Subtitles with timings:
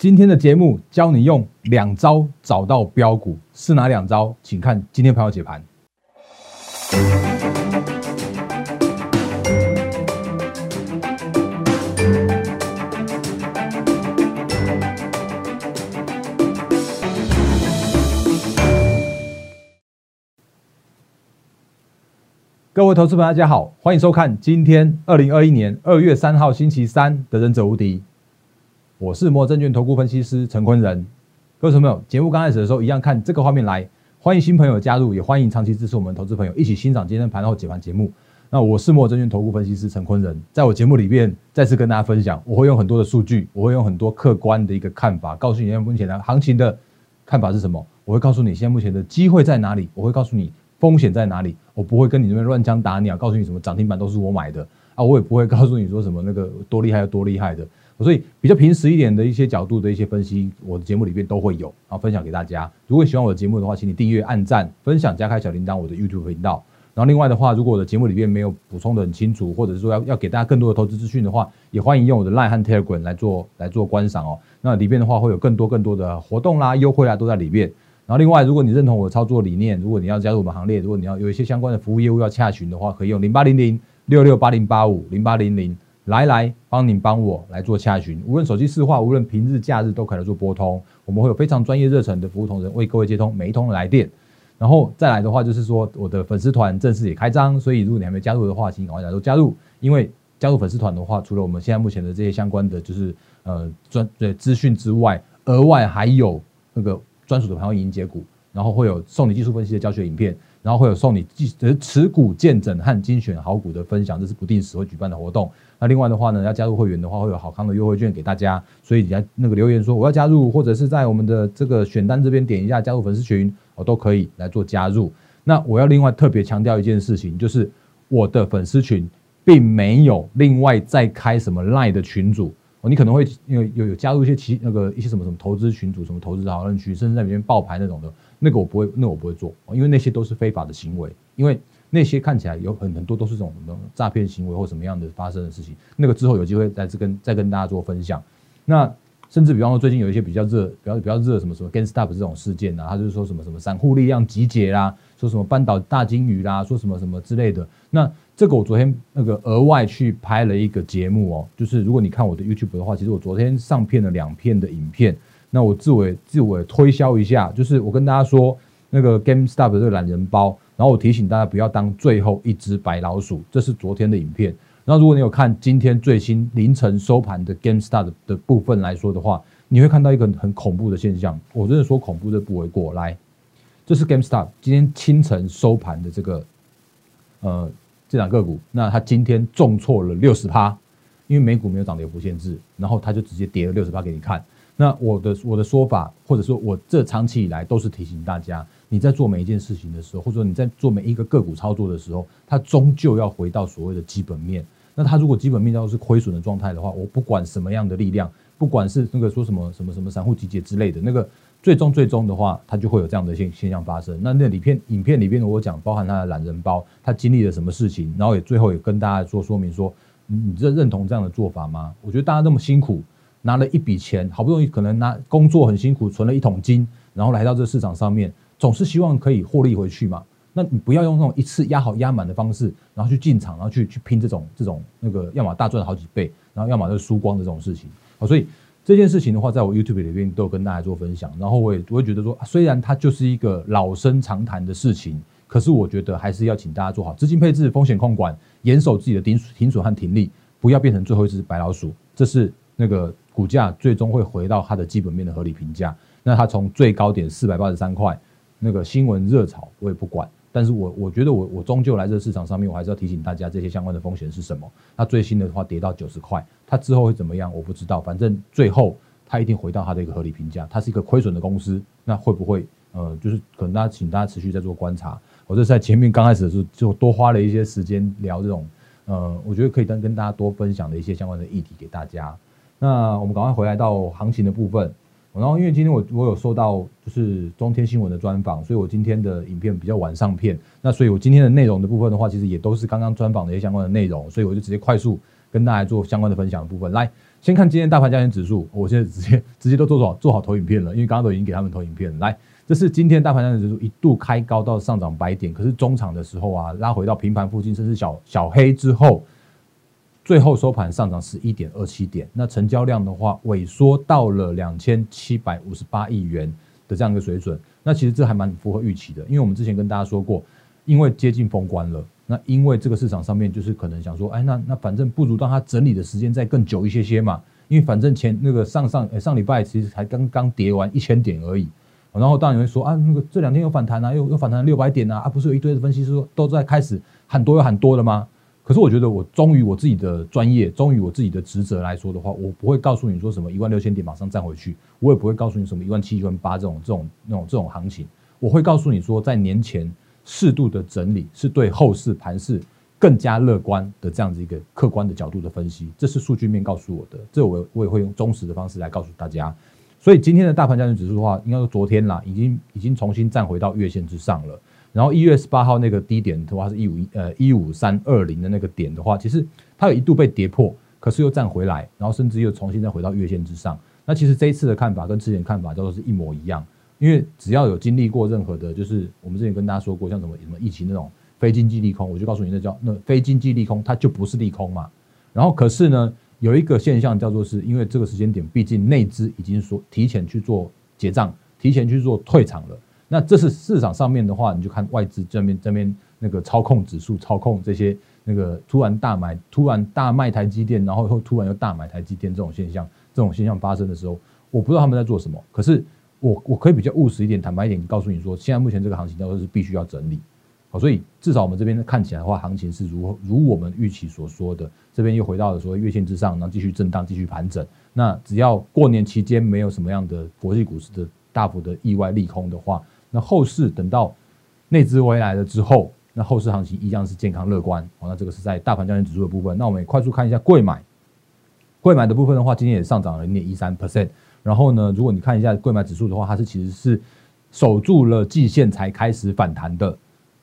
[0.00, 4.34] 今天的节目教你用两招找到标股，是哪两招？
[4.42, 5.62] 请看今天朋友解盘。
[22.72, 27.98] 各位投资朋友，大家好，欢迎收看今天二零二一年二月三号星期三的《忍者无敌》。
[29.00, 31.06] 我是摩证券投顾分析师陈坤仁，
[31.58, 33.88] 各位朋友，节目刚开始的时候一样看这个画面来，
[34.18, 38.12] 欢迎新朋友加入，也欢迎长期支持我们投资朋友一起欣赏今天盘后解盘节目。
[38.50, 46.78] 那我是摩证券投顾分析师陈坤仁，在我节目里面再次跟大家分享，我会用很多的数据，我会用很多客观的一个看法，告诉你现在目前的行情的
[47.24, 54.60] 看法是什么，我会告诉你现在目前的机会在哪里，我会告诉你风险在哪里，我不会跟你这边乱枪打鸟，告诉你什么涨停板都是我买的
[54.94, 57.66] 啊，我也不会告诉你说什么那个多厉害有多厉害的。
[58.02, 62.70] 所以比较平实一点的一些角度的一些分析，我的节目里面都会有，然后分享给大家。
[62.86, 66.62] 如果喜欢我的节目的话，请你订阅、按赞、分享、加开小铃铛，我的 YouTube 频道。
[66.92, 74.38] 然后另外的话，如果我的节目里面没有补充的很清楚，或者是说要要给大家更多的投资资讯的话，也欢迎用我的 Line 和 Telegram 来做来做观赏哦。
[74.60, 77.70] 那里面的话会有更多更多的活动啦、优惠啦都在里面。
[78.06, 85.76] 然后另外，如果你认同我的操作理念，如果你要加入我们行列，如果你要有一些相关的服务业务要洽询的话，可以用零八零零六六八零八五零八零零。
[86.06, 94.10] 来来，帮您帮我来做洽询，无论手机市话，无论平日假日都可以来做拨通，我们会有非常专业热忱的服务同仁为各位接通每一通的来电。
[94.58, 99.54] 然后再来的话，就是说我的粉丝团正式也开张，所以如果你还没加入的话，请赶快来做加入。
[99.78, 103.14] 因为加入粉丝团的话，除了我们现在目前的这些相关的就是
[103.44, 106.40] 呃专对资讯之外，额外还有
[106.74, 110.36] 那个专属的朋友营结股，然后会有送你技术分析的教学影片。
[110.62, 115.50] 然后会有送你技呃持股见证和精选好股的分享，这是不定时会举办的活动。
[115.80, 118.62] 那另外的话呢，要加入会员的话，会有好康的优惠券给大家。
[118.82, 125.10] 所以你在那个留言说我要加入，或者是在我们的这个选单这边点一下加入粉丝群，我都可以来做加入。
[125.42, 127.68] 那我要另外特别强调一件事情，就是
[128.08, 129.08] 我的粉丝群
[129.42, 132.52] 并没有另外再开什么赖的群组。
[132.82, 148.22] 哦，你可能会因为有有加入一些其那个一些什么什么投资群组、什么投资讨论区，甚至在里面爆牌那种的，那个我不会，那我不会做，因为那些都是非法的行为，因为那些看起来有很很多都是这种什么诈骗行为或什么样的发生的事情，那个之后有机会再次跟再跟大家做分享。
[148.64, 148.90] 那
[149.28, 158.10] 甚至比方说最近有一些比较热、比较比较热什么什么 GainStop 这种事件啊，他就是说什么什么散户力量集结啦，说什么半岛大金鱼啦，说什么什么之类的，那。
[158.36, 165.14] 这个我昨天那个额外去拍了一个节目哦，就是如果你看我的 YouTube 的话，其实我昨天上片了两片的影片。
[165.50, 168.56] 那我自我自我推销一下，就是我跟大家说
[168.88, 173.42] 那个 GameStop 这个懒人包，然后我提醒大家不要当最后一只白老鼠。
[173.50, 174.48] 这是昨天的影片。
[174.86, 181.38] 然后如果你有看今天最新凌晨收盘的 Gamestar 的部分来说的话，你会看到一个很恐怖的现象。
[181.52, 182.94] 我真的说恐怖的不为过。
[182.94, 183.14] 来，
[183.84, 186.46] 这是 Gamestar 今天清晨收盘的这个
[187.40, 187.70] 呃。
[188.08, 190.76] 这两个股，那它今天重挫了六十趴，
[191.28, 194.44] 因为美股没有涨跌幅限制，然后它就直接跌了六十趴给你看。
[194.76, 204.62] 那我的我的说法，或者说我这长期以来都是提醒大家，你在做每一件事情的时候，或者说你在做每一个个股操作的时候，它终究要回到所谓的基本面。
[204.94, 211.26] 那它如果基本面要是亏损的状态的话，我不管什么样的力量，不管是那个说什么什么什么散户集结之类的那个。
[211.62, 214.18] 最终，最终的话，它就会有这样的现现象发生。
[214.22, 219.92] 那那里片影片里边我讲，包含他的懒人包，他经历了什么事情，然后也最后也跟大家做说明说，
[220.26, 221.94] 你这认同这样的做法吗？
[222.00, 223.02] 我觉得大家那么辛苦，
[223.42, 230.22] 拿了一笔钱，好不容易可能拿工作很辛苦，存了一桶金，然后来到这市场上面，总是希望可以获利回去嘛。
[230.52, 237.90] 那你不要用那种一次压好压满的方式，然后去进场，然后去去拼这种这种那个，要么大赚好几倍，然后要么就输光的这种事情。
[238.20, 238.46] 好，所以。
[238.82, 251.92] 这件事情的话，在我 YouTube 里边都有跟大家做分享，然后我也我也觉得说，虽然它就是一个老生常谈的事情，可是我觉得还是要请大家做好资金配置、风险控管，严守自己的停停损和停利，不要变成最后一只白老鼠。
[252.16, 255.94] 这是那个股价最终会回到它的基本面的合理评价。
[256.22, 258.18] 那它从最高点四百八十三块，
[258.60, 260.28] 那个新闻热炒我也不管。
[260.52, 264.68] 但是我我觉得我我终究来这个市场上面，我还是要提醒大家这些相关的风险是什么。
[264.96, 267.54] 它最新的话跌到九十块，它之后会怎么样？
[267.54, 268.00] 我不知道。
[268.00, 270.66] 反正最后它一定回到它的一个合理评价。
[270.68, 275.16] 它是一个亏损的公司，那会不会呃，就是可能大家请大家持续在做观察。
[275.46, 278.66] 我这在前面刚开始的时候就多花了一些时间聊这种
[279.04, 282.36] 呃，我觉得可以跟跟大家多分享的一些相关的议题给大家。
[282.80, 284.92] 那我们赶快回来到行情的部分。
[285.32, 290.58] 然后，因为今天我我有收到就是中天新闻的专访，所以我今天的影片比较晚上片。
[290.82, 295.20] 那所以我今天的内容的部分的话，其实也都是刚刚专访的一些相关的内容，所以我就直接快速
[295.52, 296.90] 跟大家做相关的分享的部分。
[296.90, 297.08] 来，
[297.40, 302.18] 先看今天大盘加权指数，我现在直接直接都做好做好投影片了，因为刚刚都已经给他们投影片了。
[302.18, 302.36] 来，
[302.66, 309.22] 这是今天大盘加权指数一度开高到上涨百点，可是中场的时候啊，拉回到平盘附近，甚至小小黑之后，
[310.30, 316.48] 最后收盘上涨十一点二七点，那成交量的话萎缩到了两千七百五十八亿元
[316.86, 317.58] 的这样一个水准。
[317.82, 320.40] 那其实这还蛮符合预期的，因为我们之前跟大家说过，
[320.84, 322.00] 因为接近封关了。
[322.28, 327.42] 那因为这个市场上面就是可能想说，哎，那那反正不如让它整理的时间再更久一些些嘛。
[327.66, 331.66] 因为反正前那个上上上礼拜其实才刚刚跌完一千点而已，
[332.12, 338.28] 然后当然有人说啊，那个这两天有反弹啊，又又反弹六百点啊，啊不是有一堆的分析师都在开始喊多又喊多了吗？
[338.62, 348.06] 可是我觉得我忠于我自己的专业，忠于我自己的职责来说的话，我不会告诉你说什么一万六千点马上站回去，我也不会告诉你什么一万七、一万八这种这种那种这种行情，
[348.38, 349.90] 我会告诉你说在年前。
[350.22, 352.60] 适度的整理是对后市盘势
[352.98, 359.52] 更加乐观的这样子一个客观的角度的分析，这是数据面告诉我的，这我我也会用忠实的方式来告诉大家。
[359.98, 364.60] 所以今天的大盘交易指数的话，应该说昨天啦，已经已经重新站回到月线之上了。
[364.92, 369.46] 然后一月十八号那个低点的话是一五一呃一五三二零的那个点的话，其实
[369.78, 373.78] 它有一度被跌破，可是又站回来，然后甚至又重新再回到月线之上。
[374.04, 376.64] 那其实这一次的看法跟之前看法都是一模一样。
[376.98, 384.86] 因为只要有经历过任何的，就是我们之前跟大家说过，像什么什么疫情那种非经济利空，我就告诉你，那叫那非经济利空，它就不是利空嘛。
[385.32, 392.78] 然后可是呢，有一个现象叫做是因为这个时间点，毕竟内资已经说提前去做结账，提前去做退场了。
[393.12, 404.16] 那这是市场上面的话，你就看外资这边这边那个操控指数、操控这些那个突然大买、突然大卖台积电，然后又突然又大买台积电这种现象，这种现象发生的时候，
[404.52, 405.84] 我不知道他们在做什么，可是。
[406.22, 410.20] 我我可以比较务实一点，坦白一点，告诉你说，现在目前这个行情叫做是必须要整理，
[410.68, 417.66] 好，所以至少我们这边看起来的话，行情是如如我们预期所说的，这边又回到了说月线之上，然后继续震荡，继续盘整。
[417.94, 424.14] 那只要过年期间没有什么样的国际股市的大幅的意外利空的话，那后市等到
[424.68, 427.88] 内资回来了之后，那后市行情一样是健康乐观。
[427.98, 429.56] 好，那这个是在大盘交易指数的部分。
[429.58, 430.82] 那我们也快速看一下贵买，
[431.80, 434.08] 贵买的部分的话，今天也上涨了零点一三 percent。
[434.42, 437.00] 然后呢，如果你看一下贵买指数的话，它是其实是
[437.50, 439.96] 守住了季线才开始反弹的。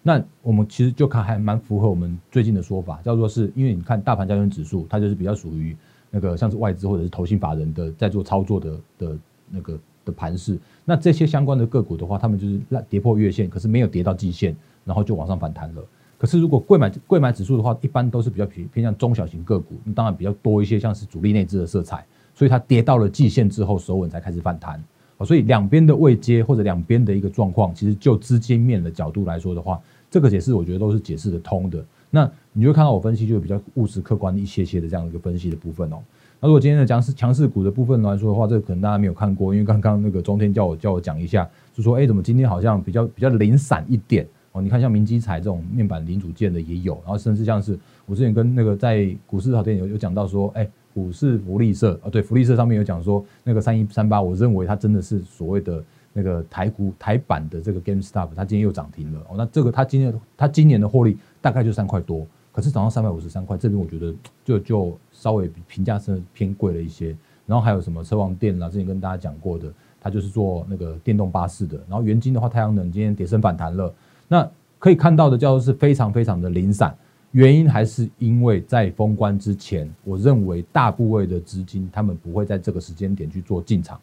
[0.03, 5.75] 那我们其实就看还蛮符合我们最近的说法，叫做是因为你看大盘交易指数，它就是比较属于
[6.09, 9.17] 那个像是外资或者是投信法人的在做操作的的
[9.49, 9.77] 那个
[10.07, 10.57] 的盘势。
[10.86, 12.59] 那这些相关的个股的话，他们就是
[12.89, 15.83] 跌破月线，可是没有跌到季线，然后就往上反弹了。
[16.18, 22.04] 可是如果贵买贵买指数的话，一般都是比较偏偏向中小型个股，那当然比较多一些像是主力内资的色彩。
[22.33, 24.83] 所以它跌到了季线之后，守稳才开始反弹。
[25.25, 29.81] 所以两边的位阶或者两边的一个状况，其实就资金面的角度来说的话，
[30.12, 31.83] 这个解释我觉得都是解释得通的。
[32.12, 35.98] 那你就看到我分析就比较务实客观一些些的这样一个分析的部分哦。
[36.39, 44.62] 那如果今天的强势强势股的部分来说的话，这个可能大家没有看过，因为刚刚那个中天叫我叫我讲一下，就说哎，怎么今天好像比较比较零散一点哦？
[44.62, 50.68] 你看像明基彩这种面板零组件的也有，然后甚至像是我之前跟那个在股市好店有有讲到说，哎。
[50.94, 59.36] 股市福利社啊，对，福利社上面有讲说，那个三一三八，我认为它真的是所谓的那个台股台版的这个 GameStop，它今天又涨停了哦。
[59.38, 62.25] 那这个它今年它今年的获利大概就三块多，
[62.57, 64.12] 可是涨到三百五十三块，这边我觉得
[64.44, 67.15] 就就稍微评价是偏贵了一些。
[67.45, 69.71] 然后还有什么车王电啦，之前跟大家讲过的，
[70.01, 71.77] 它就是做那个电动巴士的。
[71.88, 73.93] 然后元金的话，太阳能今天跌升反弹了，
[74.27, 76.98] 那可以看到的叫做是非常非常的零散。
[77.29, 84.00] 原因还是因为在封关之前，我认为大部位的资金他们不会在这个时间点去做进场。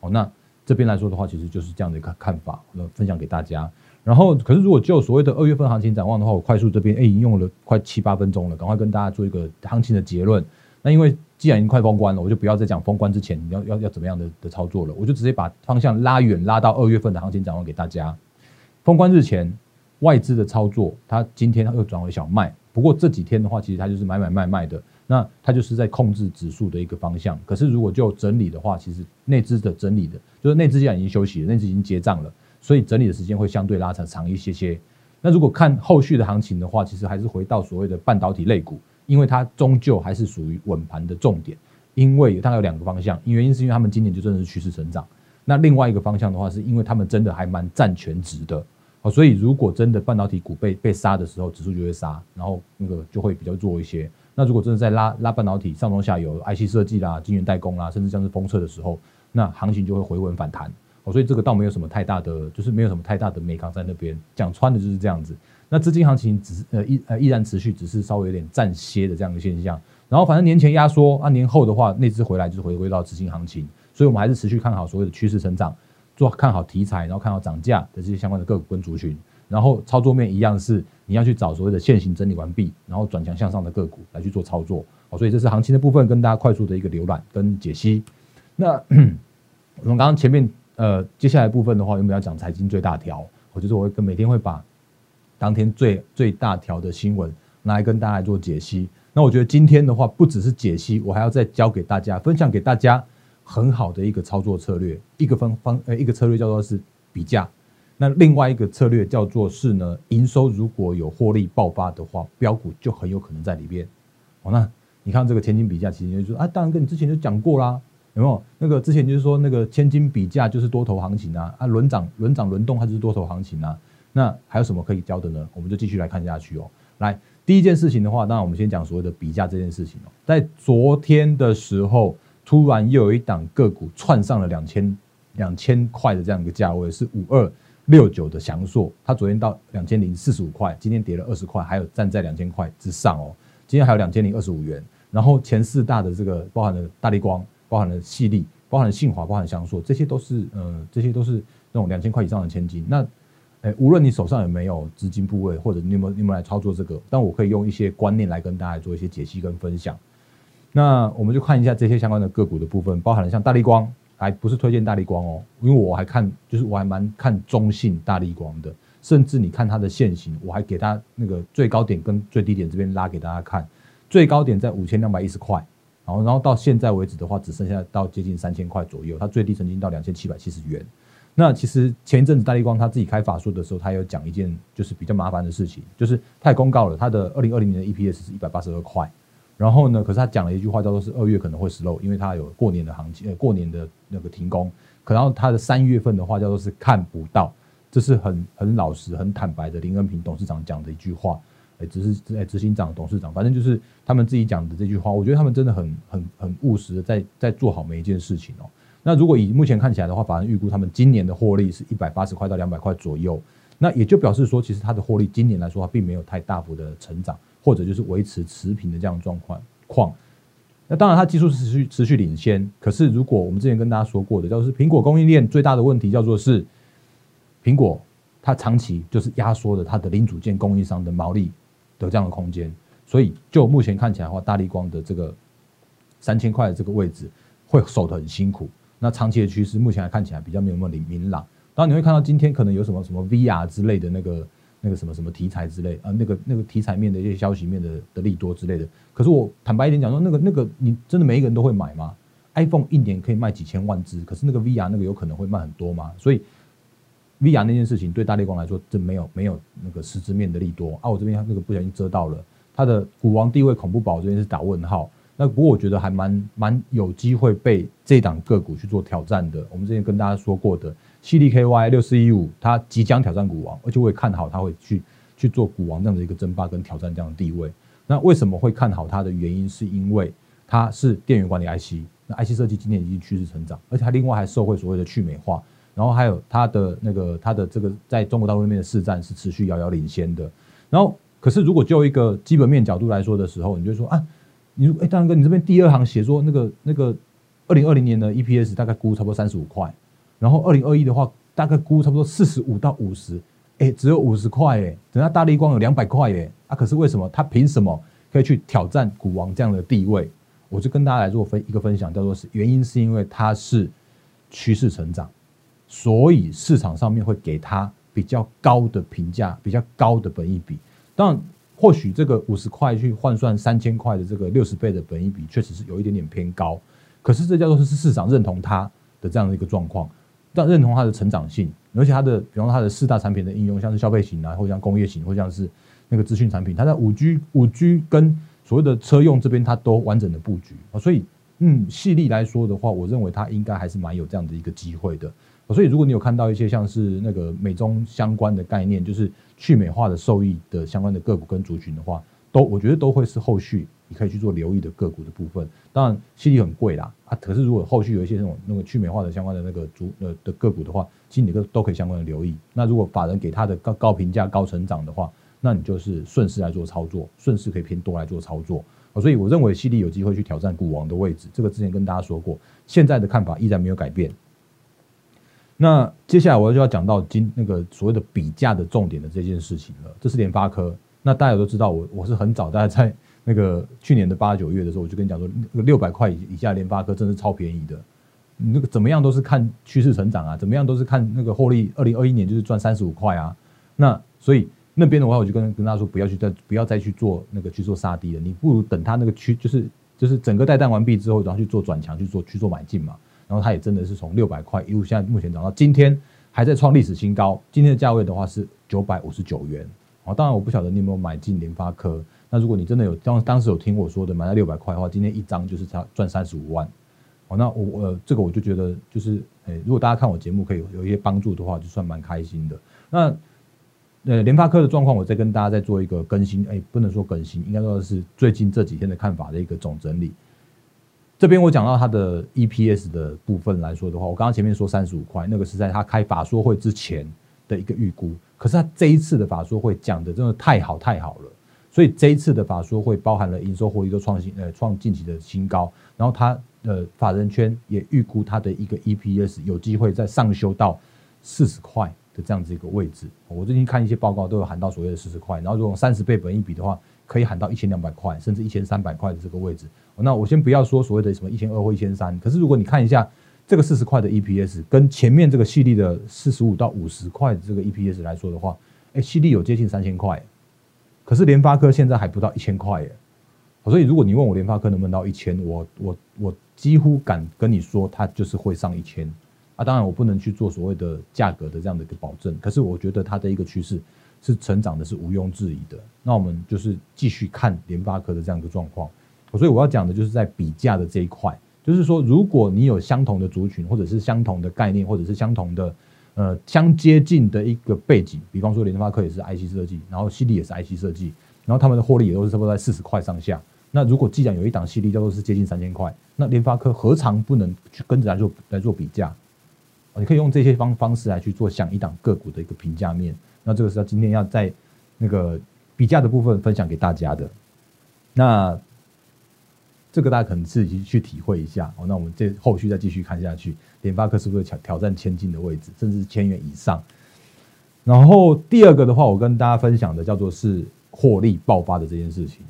[0.00, 0.28] 哦，那
[0.66, 3.70] 这边来说的话，其实就是这样的一个看法，那分享给大家。
[4.04, 10.44] 然后，可是如果就所谓的二月份行情展望的话，我快速这边哎已经用了快七八分钟了，赶快跟大家做一个行情的结论。
[10.82, 18.12] 那因为既然已经快封关了，我就不要再讲封关之前要要要怎么样的的操作了，我就直接把方向拉远，拉到二月份的行情展望给大家。
[18.82, 19.56] 封关日前
[20.00, 22.52] 外资的操作，它今天又转为小卖。
[22.72, 27.38] 不过这几天的话，其实它就是买买卖卖的，那它就是在控制指数的一个方向。
[27.46, 32.32] 可是如果就整理的话，其实内资的整理的，就是内资既然已经休息了，内资已经结账了，
[32.62, 34.80] 所以整理的时间会相对拉长长一些些。
[35.20, 41.58] 那如果看后续的行情的话，其实还是回到所谓的半导体类股，因为它终究还是属于稳盘的重点。
[41.94, 45.06] 因为大概有两个方向，原因是因为他们今年就真的是趋势成长。
[45.44, 48.64] 那另外一个方向的话，是因为他们真的还蛮占全值的。
[49.02, 54.10] 好，所以如果真的半导体股被被杀的时候，指数就会杀，然后那个就会比较弱一些。
[54.34, 58.98] 那如果真的在拉拉半导体上中下游 IC 设计啦、晶圆代工啦，甚至像是封测的时候，
[59.30, 60.72] 那行情就会回稳反弹。
[61.04, 65.36] 哦，所以这个倒没有什么太大的，就是没有什么太大的美康在那边讲穿的就是这样子。
[65.68, 69.80] 那资金行情只是呃依呃依然持续，只是稍微有点暂歇的这样一个现象。
[70.08, 75.74] 然后反正年前压缩啊，年后的话内资回来就是回归到资金行情，所以我们还是持续看好所谓的趋势成长，
[76.14, 79.16] 做看好题材，然后看好涨价的这些相关的个股跟族群。
[79.48, 84.84] 然后操作面一样是你要去找所谓的现行整理完毕，然后转强向上的个股来去做操作。
[85.10, 88.02] 好，所以这是行情的部分，跟大家快速的一个浏览跟解析。
[88.56, 88.82] 那
[89.80, 93.26] 我们刚刚前面呃，接下来部分的话，有没有要讲财经最大条？
[93.52, 94.64] 我就是我会跟每天会把
[95.38, 98.88] 当天最最大条的新闻拿来跟大家做解析。
[99.12, 103.04] 那我觉得今天的话，不只是解析，我还要再教给大家，分享给大家
[103.44, 106.80] 很好的一个操作策略，一个方方呃一个策略叫做是
[107.12, 107.48] 比价。
[107.98, 113.86] 那另外一个策略叫做是呢，营收如果有获利爆发的话，标股就很有可能在里边。
[114.42, 114.68] 哦，那
[115.04, 117.78] 你看这个千金比价，其实就说啊，当然跟你之前就讲过啦，
[118.14, 118.42] 有没有？
[118.58, 123.78] 那个之前就是说那个千金比价就是多头行情啊，啊轮涨轮涨轮动它就是多头行情啊。
[124.12, 125.48] 那还有什么可以教的呢？
[125.54, 126.70] 我们就继续来看下去哦。
[126.98, 130.12] 来，第一件事情的话，当然我们先讲所谓的比价这件事情哦。
[130.24, 132.14] 在昨天的时候，
[132.44, 134.98] 突然又有一档个股窜上了两千
[135.36, 137.50] 两千块的这样一个价位，是五二。
[137.86, 143.34] 六九的翔硕，它昨天到两千零四十五块，今天跌了二十块，还有站在两千块之上哦。
[143.66, 144.82] 今天还有两千零二十五元。
[145.10, 152.84] 然后前四大的这个包含了大力光，包含了细粒，包含了信华，包含翔硕，这些都是呃，这些都是那种两千块以上的千金。
[152.86, 153.02] 那
[153.62, 159.96] 诶，无论你手上有没有资金部位，或者你有没有你有没有来操作这个，但我可以用一些观念来跟大家做一些解析跟分享。
[160.70, 163.90] 那我们就看一下这些相关的个股的部分，包含了像大力光。
[164.14, 173.66] 还不是推荐大力光哦，因为我还看，就是我还蛮看中性大力光的，甚至你看它的线型，我还给它那个最高点跟最低点这边拉给大家看，
[174.08, 175.66] 最高点在五千两百一十块，
[176.04, 180.84] 然后然后到现在为止的话，只剩下到接近三千块左右，它最低曾经到两千七百七十元。
[181.34, 189.10] 那其实前一阵子大力光他自己开法术的时候，他有讲一件就是比较麻烦的事情，就是他也公告了他的二零二零年的 EPS 是一百八十二块。
[189.56, 190.02] 然后呢？
[190.02, 194.68] 可是他讲了一句话，叫做是二月可能会 slow，因为他有过年的行情，呃，过年的那个停工。
[195.04, 197.52] 可然后他的三月份的话，叫做是看不到，
[197.88, 201.38] 这是很很老实、很坦白的林恩平董事长讲的一句话。
[201.82, 205.10] 哎，只是哎执行长、董事长，反正就是他们自己讲的这句话。
[205.10, 208.64] 我觉得他们真的很很很务实的在在做好每一件事情哦。
[209.02, 213.40] 那如果以目前看起来的话，法人预估他们今年的获利是一百八十块到两百块左右，
[213.78, 217.36] 那也就表示说，其实它的获利今年来说，它并没有太大幅的成长。
[217.64, 220.12] 或者就是维持持平的这样状况况，
[220.88, 222.68] 那当然它技术持续持续领先。
[222.80, 226.66] 可是如果我们之前跟大家说过的，就是苹果供应链最大的问题叫做是
[227.62, 228.00] 苹果
[228.42, 231.52] 它长期就是压缩了它的零组件供应商的毛利
[232.06, 232.72] 有这样的空间。
[233.06, 235.34] 所以就目前看起来的话，大力光的这个
[236.20, 237.30] 三千块的这个位置
[237.66, 238.68] 会守得很辛苦。
[238.98, 241.46] 那长期的趋势目前看起来比较没有那么明明朗。
[241.74, 244.46] 当然你会看到今天可能有什么什么 VR 之类的那个。
[244.84, 248.84] 那个什么什么题材之类啊，那个那个题材面的一些消息面的的利多之类的。
[249.14, 252.12] 可是我坦白一点讲说，那个那个你真的每一个人都会买吗
[252.54, 256.10] ？iPhone 一年可以卖几千万只，可是那个 VR 那个有可能会卖很多吗？
[256.18, 256.42] 所以
[257.42, 261.10] VR 那件事情对大力光来说，这没有没有那个实质面的利多啊。
[261.10, 262.38] 我这边那个不小心遮到了，
[262.74, 265.10] 它的股王地位恐怖宝这边是打问号。
[265.36, 269.66] 那不过我觉得还蛮蛮有机会被这档个股去做挑战的。
[269.70, 270.94] 我们之前跟大家说过的。
[271.24, 275.00] C D K Y 六四一五，它即将挑战股王，而且我也看好它会去
[275.36, 277.72] 去做股王这样的一个争霸跟挑战这样的地位。
[278.08, 280.32] 那为什么会看好它的原因，是因为
[280.66, 285.62] 它是电源管理 I C，那 I C 设计今年已经趋势成长，而且它另外还受惠所谓的去美化，
[285.94, 290.50] 然后还有它的那个它的这个在中国大陆那边的市占是持续遥遥领先的。
[290.88, 294.22] 然后，可是如果就一个基本面角度来说的时候，你就说啊，
[294.74, 297.14] 你哎，大哥，你这边第二行写说那个那个
[297.66, 299.92] 二零二零年的 E P S 大概估差不多三十五块。
[300.38, 303.40] 然后二零二一的话，大概估差不多四十五到五十，
[303.78, 310.30] 哎，只有五十块哎，等下大力光有两百块哎，啊，可是为什么他凭什么可以去挑战股王这样的地位？
[310.68, 313.90] 我就跟大家来做分一个分享，叫做是原因是因为它是
[314.50, 315.30] 趋势成长，
[315.92, 320.78] 所以市场上面会给它比较高的评价，比较高的本益比。
[321.14, 321.38] 但，
[321.76, 326.80] 或许这个五十块去换算三千块的这个六十倍的本益比，确实是有一点点偏高。
[327.20, 330.08] 可是这叫做是市场认同它的这样的一个状况。
[330.54, 335.68] 但认同它的成长性，而且它的，比方说它的四大产品的应用，像是消费型啊，或像工业型，或像是
[336.08, 338.34] 那个资讯产品，它在五 G、五 G 跟
[338.64, 340.98] 所谓的车用这边，它都完整的布局啊。
[340.98, 341.24] 所以，
[341.58, 345.30] 嗯，细粒来说的话，我认为它应该还是蛮有这样的一个机会的。
[345.68, 353.86] 所以，如果你有看到一些像是那个美中相关的概念，就是去美化的受益的相关的个股跟族群的话，都我觉得都会是后续。
[354.08, 362.54] 你可以去做留意的个股的部分，当然息率很贵啦啊，可是如果后续有一些那种那个去美化的相关的那个族呃的个股的话，其实你都都可以相关的留意。
[362.74, 368.84] 那如果法人给他的高高评价、高成长的话，那你就是顺势来做操作，顺势可以偏多来做操作。
[369.14, 374.30] 所以我认为犀利有机会去挑战股王的位置，这个之前跟大家说过，现在的看法依然没有改变。
[375.82, 380.94] 那接下来我就要讲到今那个所谓的比价的重点的这件事情了，这是联发科。
[381.22, 383.12] 那大家都知道，我我是很早，大家在
[383.42, 388.00] 那个去年的八九月的时候，我就跟你讲说，那个六百块以以下联发科真是超便宜的，
[388.56, 393.56] 那个怎么样都是看趋势成长啊，怎么样都是看那个获利，二零二一年就是赚三十五块啊。
[393.96, 399.84] 那所以那边的话，我就跟跟他说，不要去再不要再去做那个去做杀低了，你不如等它那个区就是
[400.16, 403.16] 就是整个带弹完毕之后，然后去做转强去做去做买进嘛。
[403.52, 406.18] 然后它也真的是从六百块一路现在目前涨到今天
[406.50, 407.60] 还在创历史新高。
[407.70, 409.86] 今天的价位的话是九百五十九元。
[410.24, 412.24] 哦，当然我不晓得你有没有买进联发科。
[412.48, 416.88] 那如果你真的有当当时有听我说的买在六百块的话，今天一张就是差赚三十五万。
[417.48, 422.78] 哦，那我呃这个我就觉得就是，诶，如果大家看我节目可以有一些帮助的话，就算蛮开心的。
[423.10, 423.36] 那
[424.32, 426.66] 呃联发科的状况，我再跟大家再做一个更新。
[426.70, 430.32] 哎，不能说更新，应该说是最近这几天的看法的一个总整理。
[431.42, 437.26] 这边我讲到它的 EPS 的部分来说的话，我刚刚前面说三十五块，那个是在它开法说会之前
[437.66, 438.32] 的一个预估。
[438.56, 441.50] 可是它这一次的法说会讲的真的太好太好了，
[441.90, 450.96] 所以这一次的法说会包含了营收获利都创新呃创近期的新高，然后它呃法人圈也预估它的一个 EPS 有机会在上修到
[451.42, 452.06] 四十块
[452.36, 453.26] 的这样子一个位置。
[453.48, 456.96] 我最近看一些报告都有喊到所谓的四十块，然后如果三十倍本一比的话，
[457.26, 459.86] 可以喊到一千两百块甚至一千三百块的这个位置。
[460.16, 463.28] 那我先不要说所谓的什么一千二或一千三，可是如果你看一下
[463.66, 468.76] 这个四十块的 EPS，跟前面这个系列的四十五到五十块的这个 EPS 来说的话，
[469.14, 470.42] 哎，细粒有接近三千块，
[471.24, 473.12] 可是联发科现在还不到一千块耶。
[473.84, 479.28] 所以如果你问我联发科能不能到一千，我我我几乎敢跟你说，它就是会上一千
[479.74, 479.84] 啊。
[479.84, 484.00] 当然我不能去做所谓的价格的这样的一个保证，可是我觉得它的一个趋势
[484.40, 485.98] 是成长的，是毋庸置疑的。
[486.22, 489.08] 那我们就是继续看联发科的这样一个状况。
[489.58, 495.94] 所以我要讲的就是在比价的这一块，就是说，如果你有相同的族群，或者是相同的概念，或者是相同的
[496.34, 501.34] 呃相接近的一个背景，比方说联发科也是 IC 设计，然后犀利也是 IC 设计，
[501.66, 503.60] 然后他们的获利也都是差不多在四十块上下。
[503.90, 509.34] 那如果既然有一档犀利叫做是接近三千块，那联发科何尝不能去跟着来做来做比价？
[510.14, 513.34] 你可以用这些方方式来去做想一档个股的一个评价面。
[513.64, 514.72] 那这个是要今天要在
[515.18, 515.60] 那个
[515.94, 517.50] 比价的部分分享给大家的。
[518.32, 518.80] 那。
[520.12, 522.06] 这个大家可能自己去体会一下哦。
[522.06, 527.02] 那我们这后续再继续看下去，联发科是不是挑挑战千金的位置，甚至是千元以上？
[528.04, 532.62] 然后第二个的话，我跟大家分享的叫做是获利爆发的这件事情。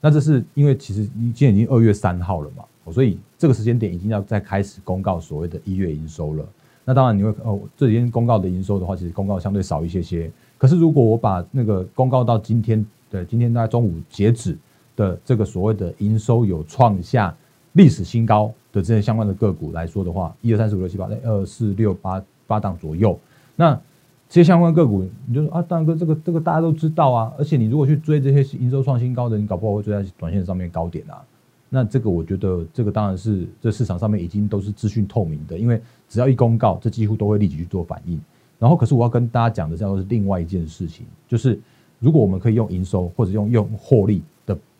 [0.00, 6.48] 那这是因为其实今天已经二月三号了嘛，所以这个时间点已经要再开始公告所谓的一月营收了。
[6.84, 10.30] 那当然你会哦，这几天公告的营收的话，其实公告相对少一些些。
[10.56, 14.56] 可是如果我把那个公告到今天，对，今天大概中午截止。
[15.00, 17.34] 的这个所谓的营收有创下
[17.72, 23.18] 历史新高的这些相关的个股来说的话，一二三四五六七八，二四六八八档左右。
[23.56, 23.74] 那
[24.28, 27.32] 这些相关个股，你就说啊，大哥，这个这个大家都知道啊。
[27.38, 31.24] 而且你如果去追这些营收创新高的，你搞不好会追在短线上面高点啊。
[31.70, 38.20] 那这个我觉得，这个当然是这市场上面已经都是资讯透明的，因为只要一公告，这几乎都会立即去做反应。
[38.58, 41.58] 然后，可是我要跟大家讲的，叫做是另外一件事情，就是
[41.98, 44.22] 如果我们可以用营收或者用用获利。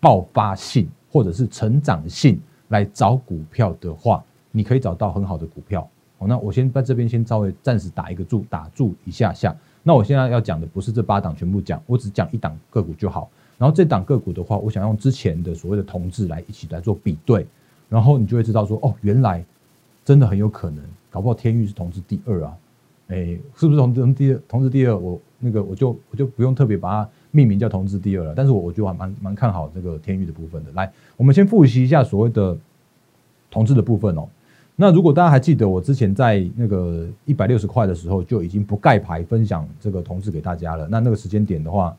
[0.00, 5.86] 爆发性或者是成长性来找股票的话，你可以找到很好的股票。
[6.18, 9.54] 好，那我先在这边先稍微暂时打一个注，打住一下下。
[9.82, 13.30] 那我现在要讲的不是这八档全部讲，我只讲一档个股就好。
[13.58, 17.46] 然后这档个股的话，我想用之前的所谓的同质来一起来做比对，
[17.88, 19.44] 然后你就会知道说，哦，原来
[20.04, 22.56] 真的很有可能，搞不好天域是同质第二啊，
[23.08, 24.40] 哎，是不是同质第二？
[24.48, 27.10] 同质第二，我那个我就我就不用特别把它。
[27.32, 30.70] 命名叫同志第二了，但是我我觉得还蛮蛮看好这个天域的部分的。
[30.72, 32.56] 来，我们先复习一下所谓的
[33.50, 34.28] 同志的部分哦。
[34.76, 40.88] 那如果大家还记得，我之前在那个一百六十块的时候就已经不盖牌分享这个同志给大家了。
[40.88, 41.94] 那那个时间点的话，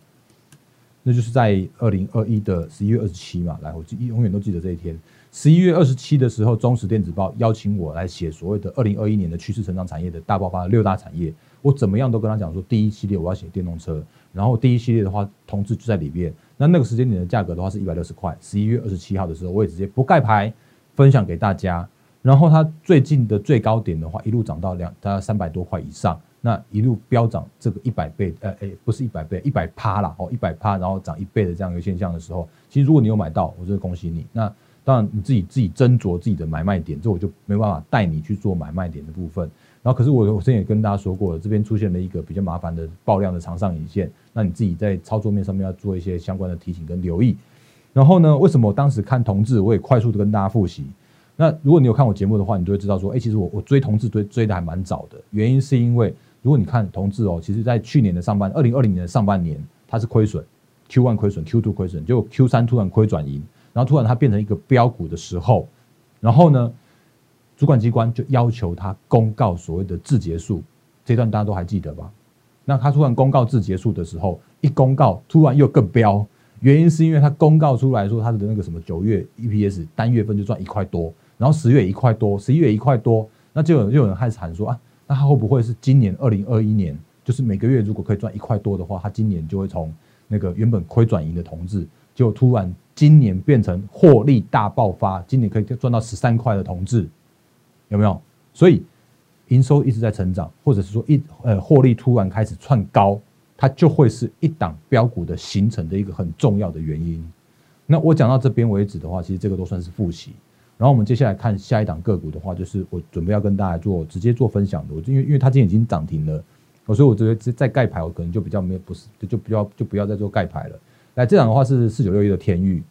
[1.03, 3.59] 那就是在二零二一的十一月二十七嘛。
[3.61, 4.99] 来，我记永远都记得这一天，
[5.31, 11.31] 十一月二十七的时候，中时电子报邀请我来写所谓的二零二一年的趋势成长产业的大爆发六大产业。
[11.61, 14.03] 我怎么样都跟他讲说，第一系列我要写电动车。
[14.33, 16.33] 然后第一系列的话，同志就在里面。
[16.57, 18.35] 那那个时间点的价格的话是一百六十块。
[18.39, 20.53] 十一月二十七号的时候，我也直接不盖牌
[20.95, 21.87] 分享给大家。
[22.21, 26.19] 然后它最近的最高点的话，一路涨到两大概三百多块以上。
[26.43, 34.25] 那一路飙涨这个一百倍，呃，哎，不是一百倍，一百趴啦，哦，一百趴，然后涨一倍的这样一个现象的时候，其实如果你有买到，我就恭喜你。
[34.33, 34.51] 那
[34.83, 39.49] 当然你自己自己斟酌自己的买卖点，这我就没办法带你去做买卖点的部分。
[39.83, 47.35] 然后，可是我我之前也跟大家说过了，这边出现了一个比较麻烦的爆量的长上影线，那你自己在操作面上面要做一些相关的提醒跟留意。
[47.91, 50.85] 然后呢，为什么我当时看同志，我也快速的跟大家复习？
[51.35, 55.17] 那如果你有看我节目的话，你就会知道说，哎，其实我我追同志追追的还蛮早的。
[55.31, 56.13] 原因是因为，
[56.43, 60.45] 如果你看同志哦，其实在去年的上半，二零二零年的上半年，它是亏损
[60.89, 63.41] ，Q one 亏损，Q two 亏损，就 Q 三突然亏转盈，
[63.73, 65.67] 然后突然它变成一个标股的时候，
[66.19, 66.71] 然后呢，
[67.61, 70.63] 主管机关就要求他公告所谓的字结束，
[71.05, 72.11] 这段大家都还记得吧？
[72.65, 76.25] 那他突然公告字结束的时候，一公告突然又更飙，
[76.61, 89.93] 原因是因为他公告出来说他的那个什么九月 EPS 单月份就赚一块多，然后十月一块多，十一月一块多，那就有就有人开始喊说啊，那他会不会是今年二零二一年，就是每个月如果可以赚一块多的话，他今年就会从
[90.27, 97.07] 那个原本亏转盈的同志，就突然今年变成获利大爆发，今年可以赚到十三块的同志，
[97.91, 98.19] 有没有？
[98.53, 98.83] 所以。
[99.47, 103.19] 营收一直在成长，或者是说一呃获利突然开始窜高，
[103.57, 107.21] 它就会是一档标股的形成的一个很重要的原因。
[107.85, 110.31] 那我讲到这边为止的话，其实这个都算是复习。
[110.77, 114.93] 然后我们接下来看下一档个股的话，就是我准备要跟大家做直接做分享的。
[114.93, 116.41] 我因为因为它今天已经涨停了，
[116.85, 120.79] 我所以我觉得再盖牌我可能就比较没有不是就比较就不要再做盖牌了。
[121.15, 122.81] 来，这档的话是四九六一的天域。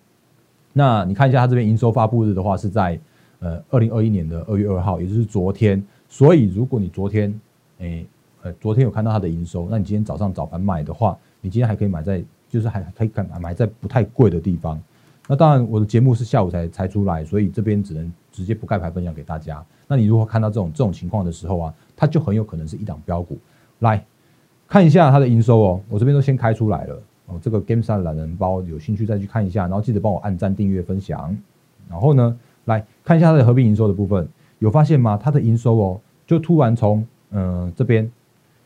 [0.74, 3.00] 那你看一下它这边营收发布日的话是在
[3.40, 5.82] 呃二零二一年的二月二号，也就是昨天。
[6.08, 7.38] 所以，如果你昨天，
[7.78, 8.06] 诶，
[8.42, 14.80] 呃，昨天有看到它的营收，那你今天早上早盘买的话，你今天还可以买在，就是还可以买买在不太贵的地方。
[15.28, 19.64] 那当然，我的节目是下午才才出来，所以这边只能直接不盖牌分享给大家。
[19.86, 23.38] 那你如果看到这种这种情况的时候啊，它就很有可能是一档标股。
[23.78, 24.04] 来
[24.66, 27.38] 看一下它的营收哦，我这边都先开出来了哦。
[27.40, 31.36] 这个 Game 上懒人包有兴趣再去看一下，然后记得帮我按赞、订阅、分享。
[31.88, 32.38] 然后呢，
[32.70, 34.26] 来看一下它的合并营收的部分。
[34.58, 35.18] 有发现吗？
[35.22, 38.10] 它的营收哦，就突然从嗯这边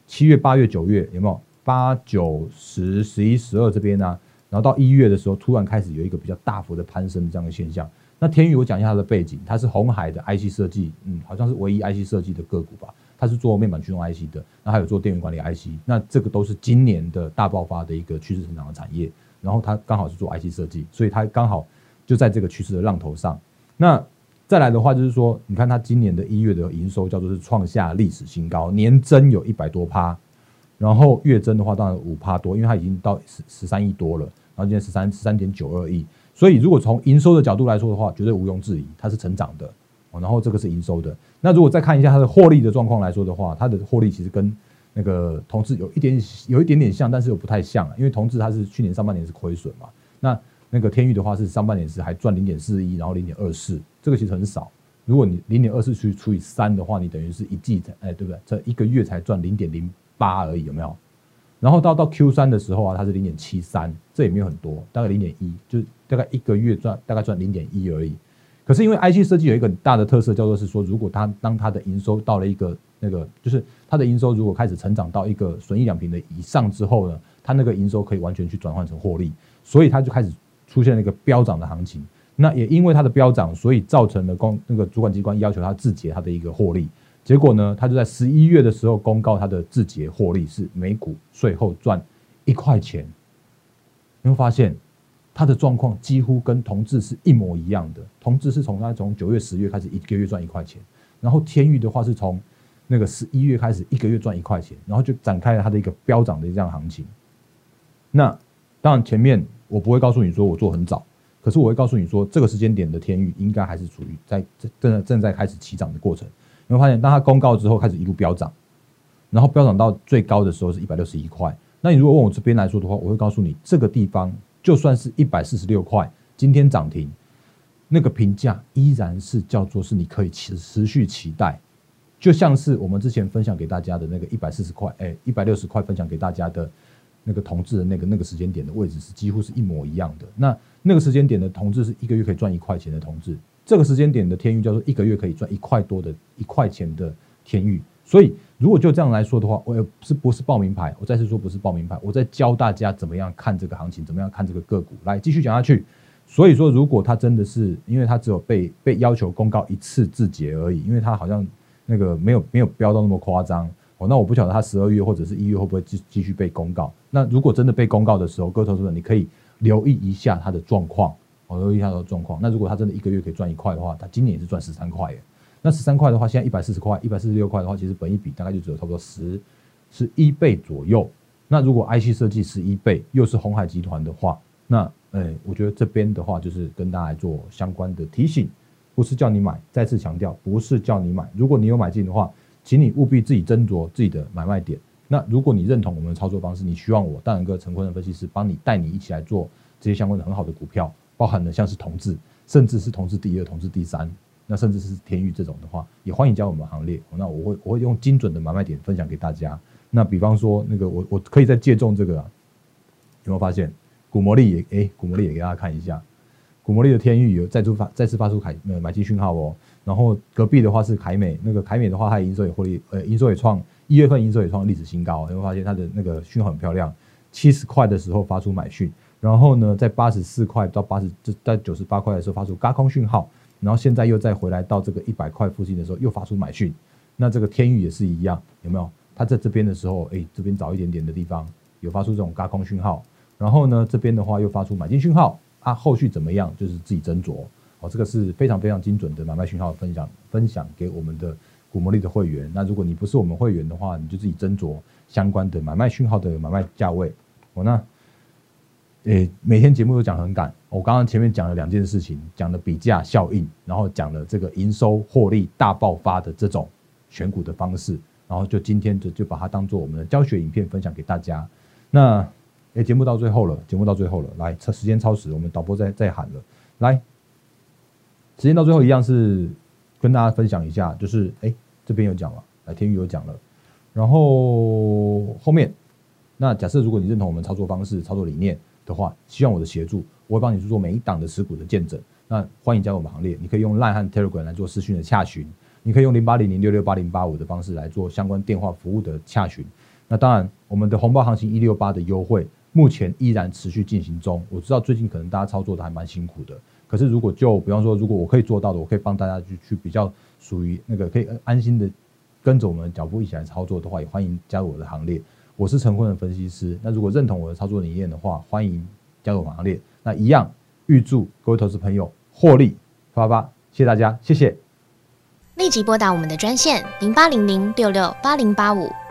[0.07, 4.19] 七月、八月、九月有没有八九十十一十二这边呢？
[4.51, 7.89] 然后到一月的时候，突然开始有一个比较大幅的攀升这样的现象。
[8.19, 12.93] 那天宇，我讲一下它的背景，它是红海的 IC 设计，嗯，好像是唯一 IC 设计的个股吧。
[13.17, 19.11] 它是做面板驱动 IC 的，那还有做电源管理 IC，那这个都是今年的大爆发的一个趋势成长的产业。
[19.41, 21.67] 然后它刚好是做 IC 设计，所以它刚好
[22.05, 23.39] 就在这个趋势的浪头上。
[23.77, 24.05] 那
[24.47, 30.17] 再来的话，就是说，你看它今年的一月的营收叫做是创下历史新高，年增有一百多趴，
[30.79, 39.69] 然后月增的话当然五趴多，因为它已经到十十三亿多了，然后今天十三十三点九二亿，所以如果从营收的角度来说的话，绝对毋庸置疑，它是成长的。
[40.13, 44.57] 然后这个是营收的，那如果再看一下它的获利的状况来说的话，它的获利其实跟
[44.93, 49.89] 那个同志有一点有一点点像，但是又不太像，因为同志它是去年上半年是亏损嘛，
[50.21, 50.39] 那。
[50.75, 54.69] 那个天域的话是上半年是还赚零点四一，然后零点二四，这个其实很少。
[55.05, 58.41] 如果你零点二四去除以三的话，你等于是一季才哎，对不对？
[58.45, 60.97] 这一个月才赚零点零八而已，有没有？
[61.61, 68.13] 然后到到 Q 三的时候啊，它是零点七三，这也没有很多，大概零点一，就是大概一个月赚大概赚零点一而已。
[68.65, 79.33] 可是因为 IC 设计有一个很大的特色，叫做是说，如果它当它的营收到了一个那个，就是它的营收如果开始成长到一个损益两平的以上之后呢，它那个营收可以完全去转换成获利，
[79.63, 80.33] 所以它就开始。
[80.67, 82.05] 出现了一个飙涨的行情，
[82.37, 86.89] 那也因为它的飙涨，所以造成了公那个主管机关要求它自结它的一个获利。
[87.23, 92.03] 结果呢，它就在十一月的时候公告它的自结获利是每股税后赚
[92.45, 93.07] 一块钱。
[94.21, 94.77] 你会发现
[95.33, 98.03] 它的状况几乎跟同志是一模一样的。
[98.21, 100.83] 同志是从它从九月、十月开始一个月赚一块钱，
[101.21, 102.41] 然后天域的话是从
[102.87, 107.07] 那个十一月开始一个月赚一块钱，然后就展开了它的一个飙涨的这样行情。
[108.11, 108.39] 那
[108.85, 109.43] 当然前面。
[109.67, 111.05] 我不会告诉你说我做很早，
[111.43, 116.29] 可是我会告诉你说这个时间点的天域应该还是处于在正正正在开始起涨的过程。
[116.69, 118.53] 你会发现，当它公告之后开始一路飙涨，
[119.31, 121.57] 然后飙涨到最高的时候是一百六十一块。
[121.81, 124.31] 那你如果问我这边来说的话，我会告诉你这个地方
[124.63, 127.11] 就算是一百四十六块，今天涨停，
[127.89, 131.59] 那个评价依然是叫做是你可以持持续期待，
[132.21, 136.71] 就像是我们之前分享给大家的那个一百四十块，哎，一百六十块分享给大家的。
[137.25, 140.27] 那个同志的那个那个时间点的位置是几乎是一模一样的。
[140.37, 147.13] 那那个时间点的同志是一个月可以赚一块钱的同志，这个时间点的天域叫做一个月可以赚一块多的一块钱的
[147.45, 147.83] 天域。
[148.05, 150.95] 所以如果就这样来说的话，我也是不是报名牌？
[151.01, 154.95] 我再次说不是报名牌，我在教大家怎么样看这个行情，怎么样看这个个股。
[155.05, 155.85] 来继续讲下去。
[156.27, 161.47] 所以说，如果它真的是，因为它只有被被要求公告一次字节而已，因为它好像
[161.87, 163.71] 那个没有没有标到那么夸张。
[163.99, 166.93] 哦，那我不晓得他十二月或者是一月会不会继继续被公告。
[167.11, 169.29] 那如果真的被公告的时候，各位投资者你可以
[169.61, 171.15] 留意一下它的状况，
[171.47, 172.39] 哦，留意一下它的状况。
[172.43, 175.21] 那如果它真的一个月可以赚一块的话，它今年也是赚十三块耶。
[175.63, 179.41] 那十三块的话，现在一百四十块、一百四十六块的话，其实本一比大概就只有差不多十
[179.91, 181.09] 十一倍左右。
[181.47, 188.51] 那如果 IC 设计十一倍，又是红海集团的话，那哎，我觉得这边的话就是跟大家做相关的提醒，
[188.95, 191.31] 不是叫你买，再次强调，不是叫你买。
[191.35, 192.31] 如果你有买进的话，
[192.65, 194.81] 请你务必自己斟酌自己的买卖点。
[195.07, 199.49] 那如果你认同我们的操作方式，你希望我当一个陈坤的分析师帮你带你一起来做
[199.79, 204.11] 这些相关的很好的股票，包含了像是同志，甚至是同志第二、同志第三，
[204.47, 206.99] 那甚至是天域这种的话，也欢迎加入我们行列。
[207.15, 209.61] 那我会我会用精准的买卖点分享给大家。
[209.91, 212.23] 那比方说那个我我可以再借重这个，有
[213.27, 213.71] 没有发现？
[214.09, 216.03] 古魔力也哎，古魔力也给大家看一下，
[216.63, 219.55] 古魔力的天域有再出发再次发出凯呃买进讯号哦。
[219.85, 225.27] 然后隔壁的话是凯美，那个凯美的话，它营收也获利，呃，营收也创一月份营收也创历史新高。
[225.29, 226.93] 你会发现它的那个讯号很漂亮，
[227.31, 233.29] 七十块的时候发出买讯，然后呢，在八十四块到八十这在九十八块的时候发出高空讯号，
[233.61, 236.75] 然后现在又再回来到这个一百块附近的时候又发出买讯。
[237.17, 238.91] 那这个天域也是一样，有没有？
[239.15, 241.47] 它在这边的时候，哎，这边早一点点的地方
[241.81, 243.03] 有发出这种高空讯号。
[243.37, 247.45] 然后呢，这边的话又发出买进讯号，啊，后续怎么样就是自己斟酌。
[247.85, 251.37] 哦，这个是非常非常精准的买卖讯号分享，分享给我们的
[251.71, 252.51] 古魔力的会员。
[252.55, 257.13] 那如果你不是我们会员的话，你就自己斟酌相关的买卖讯号的买卖价位。
[257.53, 257.85] 哦，那，
[259.05, 260.53] 诶，每天节目都讲很赶。
[260.71, 266.69] 我刚刚前面讲了两件事情，讲了比价效应，然后讲了这个营收获利大爆发的这种
[267.11, 271.47] 选股的方式，然后就今天就就把它当做我们的教学影片分享给大家。
[271.91, 272.27] 那。
[272.77, 276.43] 哎，节目到最后了，节目到最后了，来，超时间超时，我们导播在在喊了，
[276.79, 277.01] 来，
[278.37, 279.49] 时间到最后一样是
[280.01, 281.55] 跟大家分享一下，就是哎，
[281.87, 283.35] 这边有讲了，来，天宇有讲了，
[283.93, 285.73] 然后后面，
[286.37, 295.47] 那假设如果你认同我们操作方式、操作理念的话，希望我的协助，我会帮你去做每一档的持股的见证，那欢迎加入我们行列，你可以用 Line 和 Telegram 来做私讯的洽询，
[295.83, 299.65] 你可以用零八零零六六八零八五的方式来做相关电话服务的洽询，
[300.09, 302.47] 那当然，我们的红包行情一六八的优惠。
[302.77, 304.45] 目前依然持续进行中。
[304.51, 306.59] 我知道最近可能大家操作的还蛮辛苦的，
[306.95, 311.91] 可是如果就比方说，如果我可以做到的，我可以帮大家去去比较属于那个可以安心的
[312.41, 315.21] 跟着我们脚步一起来操作的话，也欢迎加入我的行列。
[315.57, 316.79] 我是陈坤的分析师。
[316.81, 318.87] 那如果认同我的操作理念的话，欢迎
[319.25, 319.81] 加入我行列。
[320.05, 320.49] 那一样
[320.87, 322.77] 预祝各位投资朋友获利
[323.13, 324.57] 发发，谢谢大家，谢谢。
[325.57, 328.89] 立即拨打我们的专线零八零零六六八零八五。